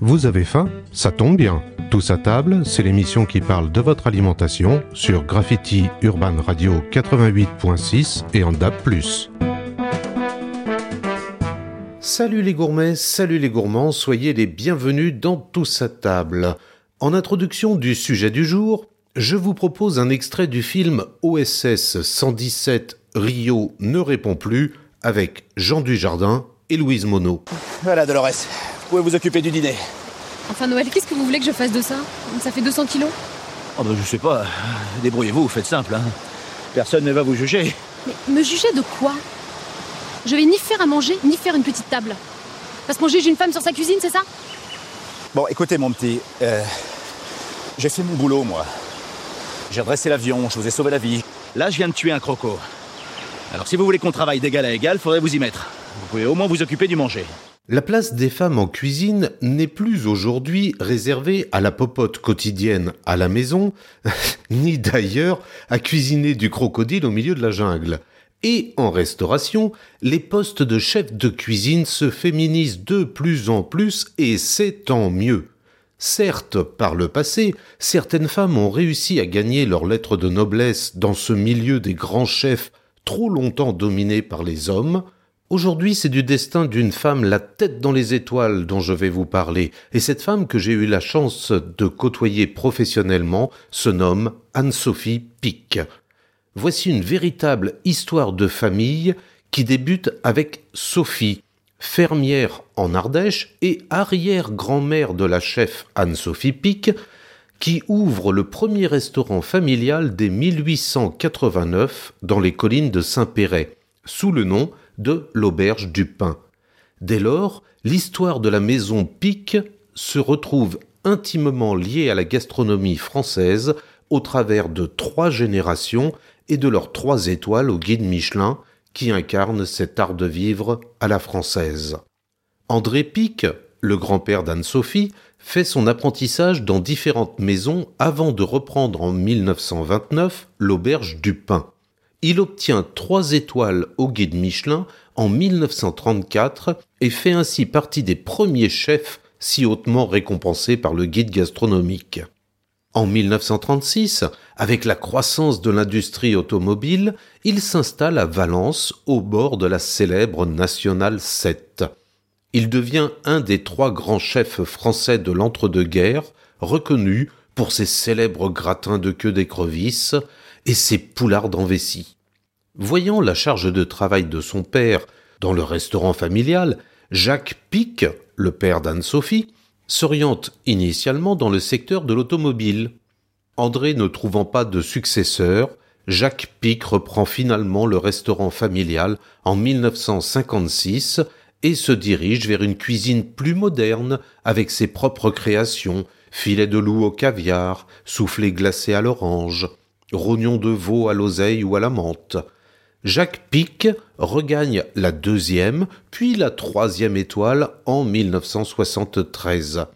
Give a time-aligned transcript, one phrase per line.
[0.00, 0.70] Vous avez faim?
[0.92, 1.62] Ça tombe bien.
[1.90, 8.24] Tous à table, c'est l'émission qui parle de votre alimentation sur Graffiti Urban Radio 88.6
[8.32, 8.74] et en DAB+.
[12.00, 16.56] Salut les gourmets, salut les gourmands, soyez les bienvenus dans Tous à table.
[17.00, 22.98] En introduction du sujet du jour, je vous propose un extrait du film OSS 117
[23.16, 24.74] Rio ne répond plus
[25.06, 27.38] avec Jean Dujardin et Louise Monod.
[27.84, 29.76] Voilà Dolores, vous pouvez vous occuper du dîner.
[30.50, 31.94] Enfin Noël, qu'est-ce que vous voulez que je fasse de ça?
[32.42, 33.08] Ça fait 200 kilos?
[33.78, 34.44] Oh bah je sais pas,
[35.04, 35.94] débrouillez-vous, faites simple.
[35.94, 36.02] Hein.
[36.74, 37.72] Personne ne va vous juger.
[38.04, 39.12] Mais me juger de quoi?
[40.26, 42.16] Je vais ni faire à manger, ni faire une petite table.
[42.88, 44.22] Parce qu'on juge une femme sur sa cuisine, c'est ça?
[45.36, 46.64] Bon, écoutez, mon petit, euh,
[47.78, 48.66] j'ai fait mon boulot, moi.
[49.70, 51.22] J'ai redressé l'avion, je vous ai sauvé la vie.
[51.54, 52.58] Là, je viens de tuer un croco.
[53.52, 55.70] Alors, si vous voulez qu'on travaille d'égal à égal, faudrait vous y mettre.
[56.00, 57.24] Vous pouvez au moins vous occuper du manger.
[57.68, 63.16] La place des femmes en cuisine n'est plus aujourd'hui réservée à la popote quotidienne à
[63.16, 63.72] la maison,
[64.50, 68.00] ni d'ailleurs à cuisiner du crocodile au milieu de la jungle.
[68.42, 74.06] Et en restauration, les postes de chef de cuisine se féminisent de plus en plus
[74.18, 75.48] et c'est tant mieux.
[75.98, 81.14] Certes, par le passé, certaines femmes ont réussi à gagner leur lettre de noblesse dans
[81.14, 82.70] ce milieu des grands chefs
[83.06, 85.04] trop longtemps dominé par les hommes.
[85.48, 89.24] Aujourd'hui, c'est du destin d'une femme la tête dans les étoiles dont je vais vous
[89.24, 95.24] parler, et cette femme que j'ai eu la chance de côtoyer professionnellement se nomme Anne-Sophie
[95.40, 95.78] Pic
[96.56, 99.14] voici une véritable histoire de famille
[99.52, 101.42] qui débute avec Sophie,
[101.78, 106.90] fermière en Ardèche et arrière-grand-mère de la chef Anne-Sophie Pic,
[107.60, 114.44] qui ouvre le premier restaurant familial dès 1889 dans les collines de Saint-Péret, sous le
[114.44, 116.38] nom de l'Auberge du Pain.
[117.00, 119.56] Dès lors, l'histoire de la maison Pic
[119.94, 123.74] se retrouve intimement liée à la gastronomie française
[124.10, 126.12] au travers de trois générations
[126.48, 128.58] et de leurs trois étoiles au guide Michelin
[128.92, 131.98] qui incarne cet art de vivre à la française.
[132.68, 133.46] André Pic,
[133.80, 135.12] le grand-père d'Anne-Sophie,
[135.46, 141.70] fait son apprentissage dans différentes maisons avant de reprendre en 1929 l'auberge du pain.
[142.20, 148.68] Il obtient trois étoiles au guide Michelin en 1934 et fait ainsi partie des premiers
[148.68, 152.22] chefs si hautement récompensés par le guide gastronomique.
[152.92, 154.24] En 1936,
[154.56, 157.14] avec la croissance de l'industrie automobile,
[157.44, 161.84] il s'installe à Valence, au bord de la célèbre Nationale 7.
[162.56, 168.96] Il devient un des trois grands chefs français de l'entre-deux-guerres, reconnu pour ses célèbres gratins
[168.96, 170.14] de queue d'écrevisse
[170.64, 172.16] et ses poulards en vessie.
[172.74, 175.04] Voyant la charge de travail de son père
[175.38, 176.78] dans le restaurant familial,
[177.10, 178.06] Jacques Pic,
[178.36, 179.52] le père d'Anne-Sophie,
[179.86, 182.92] s'oriente initialement dans le secteur de l'automobile.
[183.58, 185.68] André ne trouvant pas de successeur,
[186.08, 191.20] Jacques Pic reprend finalement le restaurant familial en 1956
[191.66, 197.02] et se dirige vers une cuisine plus moderne avec ses propres créations, filets de loup
[197.04, 199.68] au caviar, soufflés glacés à l'orange,
[200.12, 202.36] rognons de veau à l'oseille ou à la menthe.
[203.02, 209.86] Jacques Pic regagne la deuxième, puis la troisième étoile en 1973.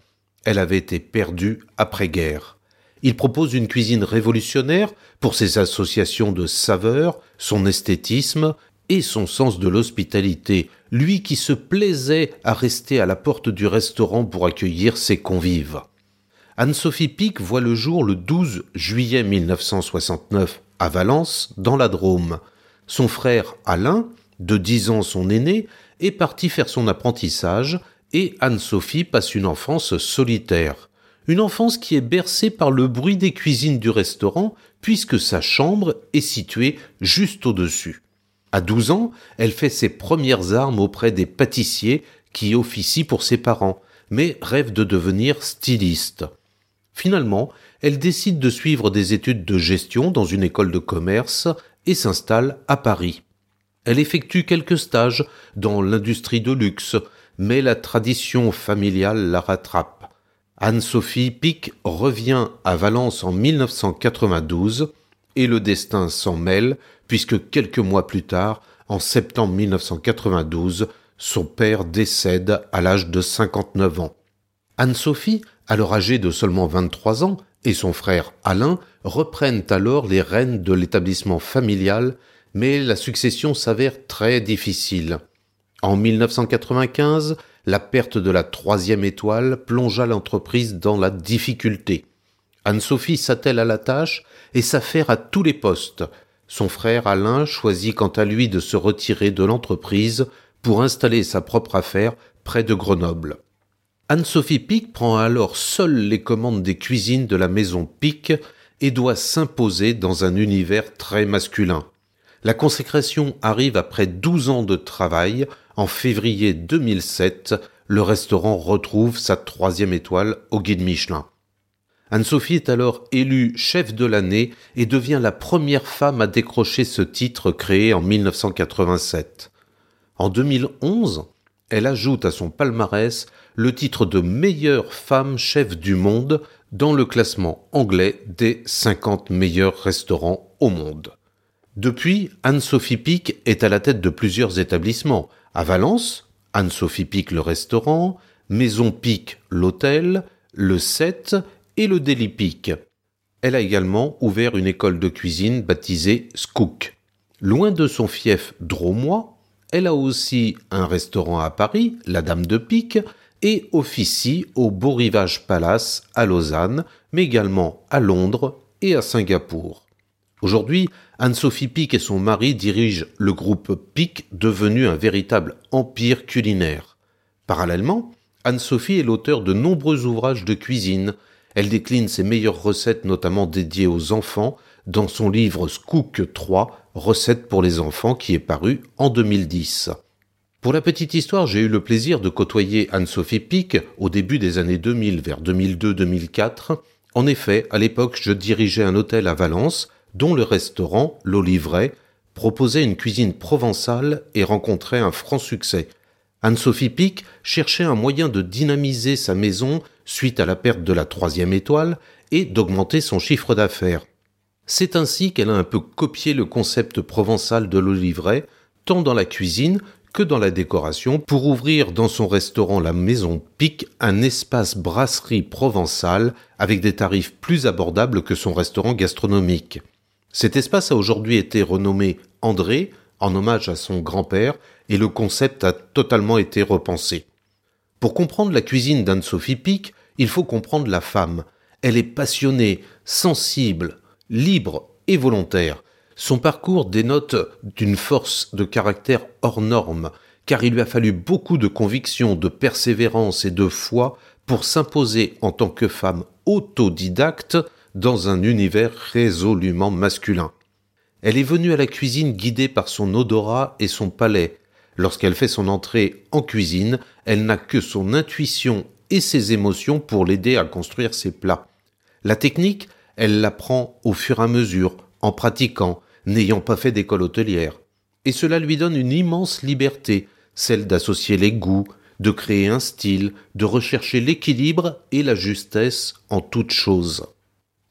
[0.44, 2.58] Elle avait été perdue après-guerre.
[3.04, 8.56] Il propose une cuisine révolutionnaire pour ses associations de saveurs, son esthétisme
[8.88, 13.66] et son sens de l'hospitalité, lui qui se plaisait à rester à la porte du
[13.66, 15.80] restaurant pour accueillir ses convives.
[16.56, 22.38] Anne-Sophie Pic voit le jour le 12 juillet 1969 à Valence, dans la Drôme.
[22.86, 24.08] Son frère Alain,
[24.40, 25.68] de dix ans son aîné,
[26.00, 27.80] est parti faire son apprentissage
[28.12, 30.90] et Anne-Sophie passe une enfance solitaire.
[31.28, 35.96] Une enfance qui est bercée par le bruit des cuisines du restaurant puisque sa chambre
[36.12, 38.02] est située juste au-dessus.
[38.52, 43.36] À douze ans, elle fait ses premières armes auprès des pâtissiers qui officient pour ses
[43.36, 43.80] parents,
[44.10, 46.24] mais rêve de devenir styliste.
[46.92, 51.48] Finalement, elle décide de suivre des études de gestion dans une école de commerce
[51.86, 53.22] et s'installe à Paris.
[53.84, 55.24] Elle effectue quelques stages
[55.56, 56.96] dans l'industrie de luxe,
[57.38, 60.12] mais la tradition familiale la rattrape.
[60.58, 64.92] Anne-Sophie Pic revient à Valence en 1992
[65.36, 66.76] et le destin s'en mêle
[67.08, 70.88] puisque quelques mois plus tard, en septembre 1992,
[71.18, 74.16] son père décède à l'âge de 59 ans.
[74.78, 80.62] Anne-Sophie, alors âgée de seulement 23 ans, et son frère Alain reprennent alors les rênes
[80.62, 82.16] de l'établissement familial,
[82.54, 85.18] mais la succession s'avère très difficile.
[85.82, 87.36] En 1995,
[87.66, 92.06] la perte de la troisième étoile plongea l'entreprise dans la difficulté.
[92.64, 94.24] Anne-Sophie s'attelle à la tâche
[94.54, 96.04] et s'affaire à tous les postes.
[96.48, 100.26] Son frère Alain choisit quant à lui de se retirer de l'entreprise
[100.62, 102.14] pour installer sa propre affaire
[102.44, 103.36] près de Grenoble.
[104.08, 108.32] Anne-Sophie Pic prend alors seule les commandes des cuisines de la maison Pic
[108.80, 111.86] et doit s'imposer dans un univers très masculin.
[112.42, 115.46] La consécration arrive après 12 ans de travail.
[115.76, 117.54] En février 2007,
[117.86, 121.26] le restaurant retrouve sa troisième étoile au guide Michelin.
[122.10, 127.02] Anne-Sophie est alors élue chef de l'année et devient la première femme à décrocher ce
[127.02, 129.52] titre créé en 1987.
[130.16, 131.26] En 2011,
[131.70, 136.42] elle ajoute à son palmarès le titre de meilleure femme chef du monde
[136.72, 141.12] dans le classement anglais des 50 meilleurs restaurants au monde.
[141.76, 145.28] Depuis, Anne-Sophie Pic est à la tête de plusieurs établissements.
[145.54, 148.18] À Valence, Anne-Sophie Pic le restaurant,
[148.48, 151.36] Maison Pic l'hôtel, le 7
[151.80, 152.72] et le Daily Pic.
[153.40, 156.94] Elle a également ouvert une école de cuisine baptisée Skook.
[157.40, 159.38] Loin de son fief dromois,
[159.72, 162.98] elle a aussi un restaurant à Paris, la Dame de Pique,
[163.40, 169.86] et officie au Beau Rivage Palace à Lausanne, mais également à Londres et à Singapour.
[170.42, 176.98] Aujourd'hui, Anne-Sophie Pic et son mari dirigent le groupe Pic, devenu un véritable empire culinaire.
[177.46, 178.12] Parallèlement,
[178.44, 181.14] Anne-Sophie est l'auteur de nombreux ouvrages de cuisine.
[181.54, 184.56] Elle décline ses meilleures recettes, notamment dédiées aux enfants,
[184.86, 189.90] dans son livre Skook 3, Recettes pour les enfants, qui est paru en 2010.
[190.60, 194.58] Pour la petite histoire, j'ai eu le plaisir de côtoyer Anne-Sophie Pic au début des
[194.58, 196.78] années 2000, vers 2002-2004.
[197.14, 201.92] En effet, à l'époque, je dirigeais un hôtel à Valence, dont le restaurant, l'Olivret,
[202.34, 205.88] proposait une cuisine provençale et rencontrait un franc succès.
[206.42, 211.04] Anne-Sophie Pic cherchait un moyen de dynamiser sa maison suite à la perte de la
[211.04, 211.98] troisième étoile
[212.30, 214.06] et d'augmenter son chiffre d'affaires.
[214.66, 218.46] C'est ainsi qu'elle a un peu copié le concept provençal de l'Olivret,
[218.84, 219.80] tant dans la cuisine
[220.14, 225.42] que dans la décoration pour ouvrir dans son restaurant La Maison Pic un espace brasserie
[225.42, 229.80] provençale avec des tarifs plus abordables que son restaurant gastronomique.
[230.32, 234.54] Cet espace a aujourd'hui été renommé André en hommage à son grand-père
[234.90, 237.24] et le concept a totalement été repensé.
[238.00, 241.44] Pour comprendre la cuisine d'Anne-Sophie Pic, il faut comprendre la femme.
[241.80, 243.98] Elle est passionnée, sensible,
[244.28, 245.82] libre et volontaire.
[246.16, 250.10] Son parcours dénote d'une force de caractère hors norme,
[250.44, 255.38] car il lui a fallu beaucoup de conviction, de persévérance et de foi pour s'imposer
[255.40, 257.56] en tant que femme autodidacte
[257.94, 260.52] dans un univers résolument masculin.
[261.22, 264.59] Elle est venue à la cuisine guidée par son odorat et son palais.
[265.00, 270.26] Lorsqu'elle fait son entrée en cuisine, elle n'a que son intuition et ses émotions pour
[270.26, 271.68] l'aider à construire ses plats.
[272.22, 272.86] La technique,
[273.16, 277.80] elle l'apprend au fur et à mesure, en pratiquant, n'ayant pas fait d'école hôtelière.
[278.26, 281.86] Et cela lui donne une immense liberté, celle d'associer les goûts,
[282.18, 287.24] de créer un style, de rechercher l'équilibre et la justesse en toutes choses.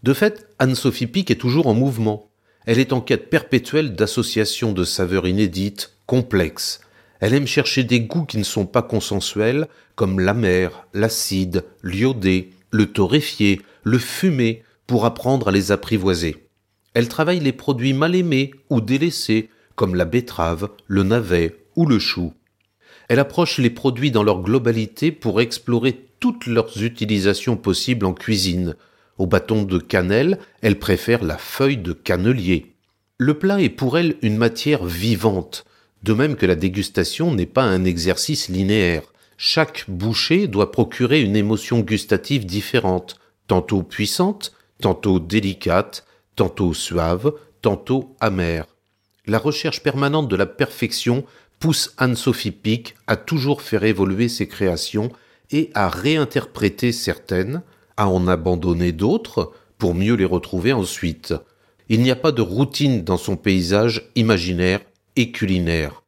[0.04, 2.30] De fait, Anne-Sophie Pic est toujours en mouvement.
[2.68, 6.82] Elle est en quête perpétuelle d'associations de saveurs inédites, complexes.
[7.20, 12.86] Elle aime chercher des goûts qui ne sont pas consensuels, comme l'amer, l'acide, l'iodé, le
[12.86, 16.48] torréfié, le fumé, pour apprendre à les apprivoiser.
[16.94, 22.00] Elle travaille les produits mal aimés ou délaissés, comme la betterave, le navet ou le
[22.00, 22.34] chou.
[23.08, 28.76] Elle approche les produits dans leur globalité pour explorer toutes leurs utilisations possibles en cuisine.
[29.18, 32.74] Au bâton de cannelle, elle préfère la feuille de cannelier.
[33.18, 35.66] Le plat est pour elle une matière vivante,
[36.04, 39.04] de même que la dégustation n'est pas un exercice linéaire.
[39.38, 48.16] Chaque bouchée doit procurer une émotion gustative différente, tantôt puissante, tantôt délicate, tantôt suave, tantôt
[48.20, 48.66] amère.
[49.26, 51.26] La recherche permanente de la perfection
[51.60, 55.12] pousse Anne-Sophie Pic à toujours faire évoluer ses créations
[55.52, 57.62] et à réinterpréter certaines,
[57.98, 61.34] à en abandonner d'autres pour mieux les retrouver ensuite.
[61.90, 64.80] Il n'y a pas de routine dans son paysage imaginaire
[65.16, 66.04] et culinaire.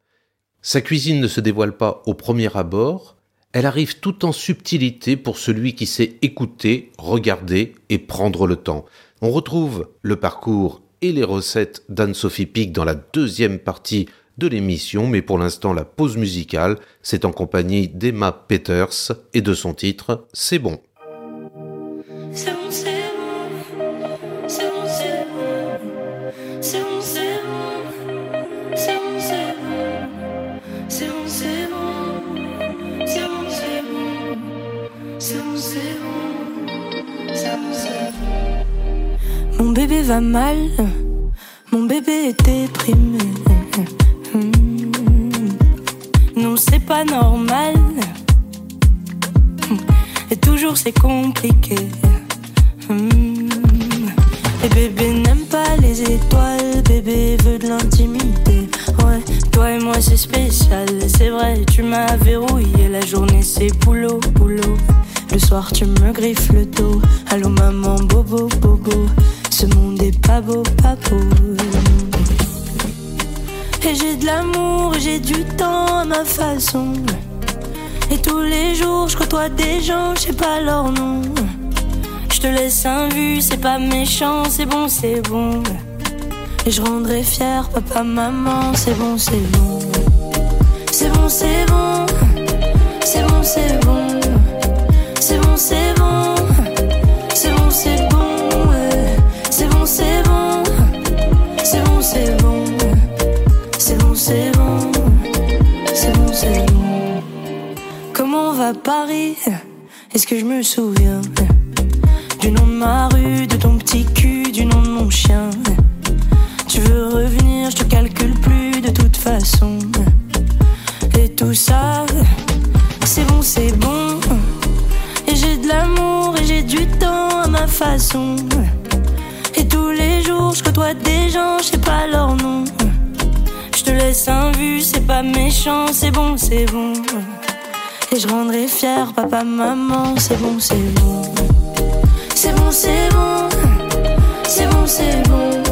[0.61, 3.17] Sa cuisine ne se dévoile pas au premier abord,
[3.53, 8.85] elle arrive tout en subtilité pour celui qui sait écouter, regarder et prendre le temps.
[9.21, 15.07] On retrouve le parcours et les recettes d'Anne-Sophie Pic dans la deuxième partie de l'émission,
[15.07, 20.27] mais pour l'instant la pause musicale, c'est en compagnie d'Emma Peters et de son titre
[20.33, 20.79] C'est bon.
[39.59, 40.57] Mon bébé va mal,
[41.71, 43.19] mon bébé est déprimé.
[44.33, 44.49] Hmm.
[46.35, 47.75] Non, c'est pas normal.
[50.31, 51.75] Et toujours c'est compliqué.
[52.89, 53.47] Hmm.
[54.63, 58.67] Et bébé n'aime pas les étoiles, bébé veut de l'intimité.
[59.05, 62.87] Ouais, toi et moi c'est spécial, c'est vrai, tu m'as verrouillé.
[62.89, 64.77] La journée c'est boulot, boulot.
[65.31, 67.01] Le soir tu me griffes le dos.
[67.29, 69.05] Allô maman, bobo, bobo.
[69.49, 71.19] Ce monde est pas beau, pas beau.
[73.83, 76.93] Et j'ai de l'amour, j'ai du temps à ma façon.
[78.11, 81.21] Et tous les jours je côtoie des gens, je sais pas leur nom.
[82.33, 85.63] Je te laisse un vu, c'est pas méchant, c'est bon, c'est bon.
[86.65, 89.79] Et je rendrai fier papa, maman, c'est bon, c'est bon.
[90.91, 92.05] C'est bon, c'est bon.
[93.03, 94.10] C'est bon, c'est bon.
[95.63, 96.35] C'est bon,
[97.35, 97.69] c'est bon.
[97.69, 98.43] C'est bon, c'est bon.
[99.51, 100.63] C'est bon, c'est bon.
[101.63, 102.71] C'est bon, c'est bon.
[103.77, 106.33] C'est bon, c'est bon.
[106.33, 107.21] C'est bon.
[108.11, 109.37] Comment va Paris?
[110.15, 111.21] Est-ce que je me souviens?
[112.39, 115.51] Du nom de ma rue, de ton petit cul, du nom de mon chien.
[116.67, 119.77] Tu veux revenir, je te calcule plus de toute façon.
[121.19, 122.07] Et tout ça,
[123.05, 124.20] c'est bon, c'est bon.
[125.61, 128.35] De l'amour et j'ai du temps à ma façon.
[129.55, 132.63] Et tous les jours, je côtoie des gens, je sais pas leur nom.
[133.75, 136.93] Je te laisse un vu, c'est pas méchant, c'est bon, c'est bon.
[138.11, 141.21] Et je rendrai fier papa, maman, c'est bon, c'est bon.
[142.35, 143.49] C'est bon, c'est bon.
[144.47, 145.63] C'est bon, c'est bon.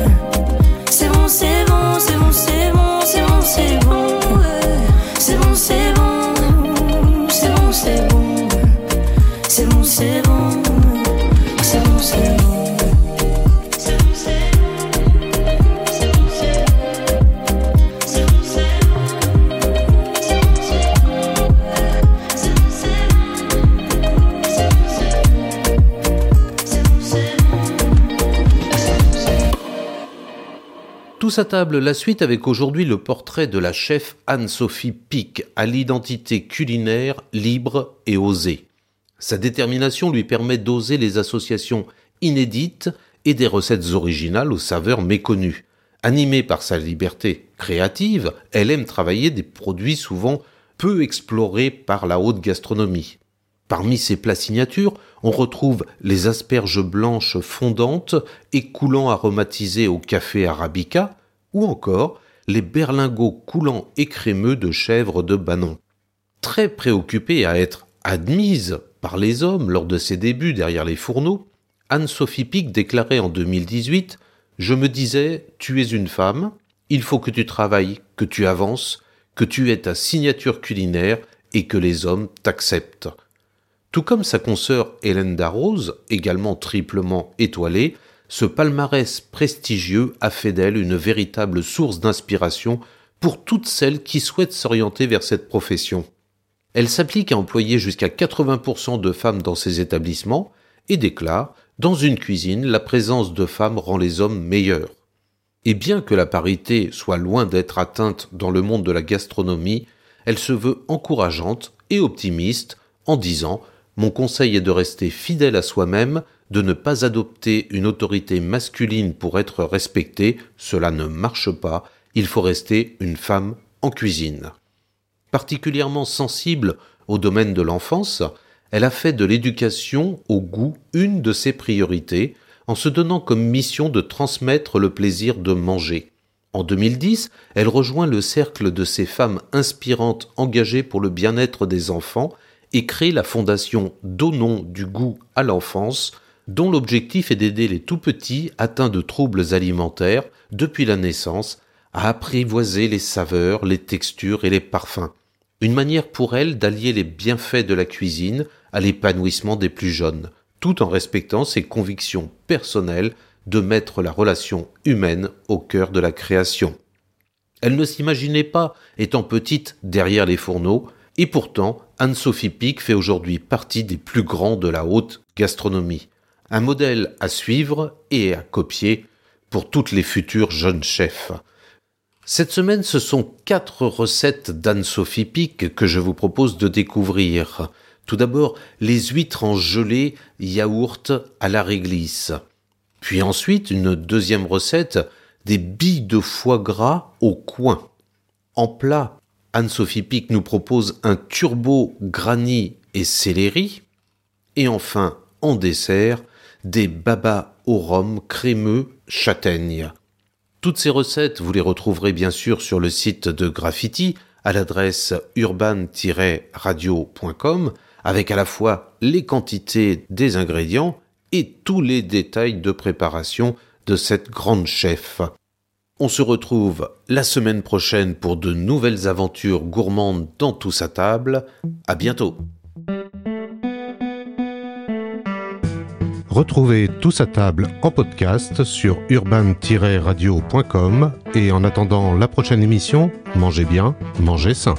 [0.89, 4.19] C'est bon, c'est bon, c'est bon, c'est bon, c'est bon, c'est bon.
[5.19, 6.08] C'est bon, c'est bon.
[9.89, 10.21] C'est
[31.37, 36.43] à table, la suite avec aujourd'hui le portrait de la chef Anne-Sophie Pic, à l'identité
[36.43, 38.68] culinaire libre et osée.
[39.19, 41.85] Sa détermination lui permet d'oser les associations
[42.21, 42.89] inédites
[43.25, 45.65] et des recettes originales aux saveurs méconnues.
[46.01, 50.41] Animée par sa liberté créative, elle aime travailler des produits souvent
[50.77, 53.17] peu explorés par la haute gastronomie.
[53.67, 58.15] Parmi ses plats signatures, on retrouve les asperges blanches fondantes
[58.53, 61.17] et coulant aromatisées au café arabica,
[61.53, 65.77] ou encore les berlingots coulants et crémeux de chèvre de Banon.
[66.41, 71.47] Très préoccupée à être admise par les hommes lors de ses débuts derrière les fourneaux,
[71.89, 74.19] Anne-Sophie Pic déclarait en 2018
[74.57, 76.51] Je me disais, tu es une femme,
[76.89, 79.01] il faut que tu travailles, que tu avances,
[79.35, 81.19] que tu aies ta signature culinaire
[81.53, 83.09] et que les hommes t'acceptent.
[83.91, 87.95] Tout comme sa consoeur Hélène Darroze, également triplement étoilée,
[88.27, 92.79] ce palmarès prestigieux a fait d'elle une véritable source d'inspiration
[93.19, 96.05] pour toutes celles qui souhaitent s'orienter vers cette profession.
[96.73, 100.51] Elle s'applique à employer jusqu'à 80% de femmes dans ses établissements
[100.87, 104.89] et déclare Dans une cuisine, la présence de femmes rend les hommes meilleurs.
[105.65, 109.87] Et bien que la parité soit loin d'être atteinte dans le monde de la gastronomie,
[110.25, 113.61] elle se veut encourageante et optimiste en disant
[113.99, 116.21] mon conseil est de rester fidèle à soi-même,
[116.51, 121.83] de ne pas adopter une autorité masculine pour être respecté, cela ne marche pas,
[122.15, 124.51] il faut rester une femme en cuisine.
[125.31, 128.23] Particulièrement sensible au domaine de l'enfance,
[128.71, 132.35] elle a fait de l'éducation au goût une de ses priorités,
[132.67, 136.11] en se donnant comme mission de transmettre le plaisir de manger.
[136.53, 141.91] En 2010, elle rejoint le cercle de ces femmes inspirantes engagées pour le bien-être des
[141.91, 142.33] enfants
[142.73, 146.11] et crée la fondation Donnons du goût à l'enfance,
[146.47, 151.61] dont l'objectif est d'aider les tout petits atteints de troubles alimentaires depuis la naissance
[151.93, 155.09] à apprivoiser les saveurs, les textures et les parfums.
[155.61, 160.29] Une manière pour elles d'allier les bienfaits de la cuisine à l'épanouissement des plus jeunes,
[160.61, 163.13] tout en respectant ses convictions personnelles
[163.45, 166.77] de mettre la relation humaine au cœur de la création.
[167.61, 170.87] Elle ne s'imaginait pas, étant petite derrière les fourneaux,
[171.17, 176.07] et pourtant, Anne-Sophie Pic fait aujourd'hui partie des plus grands de la haute gastronomie.
[176.49, 179.05] Un modèle à suivre et à copier
[179.49, 181.33] pour toutes les futures jeunes chefs.
[182.31, 187.71] Cette semaine, ce sont quatre recettes d'Anne-Sophie Pic que je vous propose de découvrir.
[188.05, 192.31] Tout d'abord, les huîtres en gelée yaourt à la réglisse.
[193.01, 194.99] Puis ensuite, une deuxième recette,
[195.45, 197.89] des billes de foie gras au coin.
[198.53, 199.17] En plat,
[199.53, 203.81] Anne-Sophie Pic nous propose un turbo granny et céleri.
[204.55, 206.21] Et enfin, en dessert,
[206.63, 209.91] des babas au rhum crémeux châtaigne.
[210.61, 215.13] Toutes ces recettes, vous les retrouverez bien sûr sur le site de Graffiti à l'adresse
[215.37, 217.71] urban-radio.com
[218.03, 220.99] avec à la fois les quantités des ingrédients
[221.31, 225.21] et tous les détails de préparation de cette grande chef.
[225.97, 231.45] On se retrouve la semaine prochaine pour de nouvelles aventures gourmandes dans tout sa table.
[231.87, 232.35] À bientôt.
[236.39, 243.65] Retrouvez tous à table en podcast sur urban-radio.com et en attendant la prochaine émission, mangez
[243.65, 244.75] bien, mangez sain.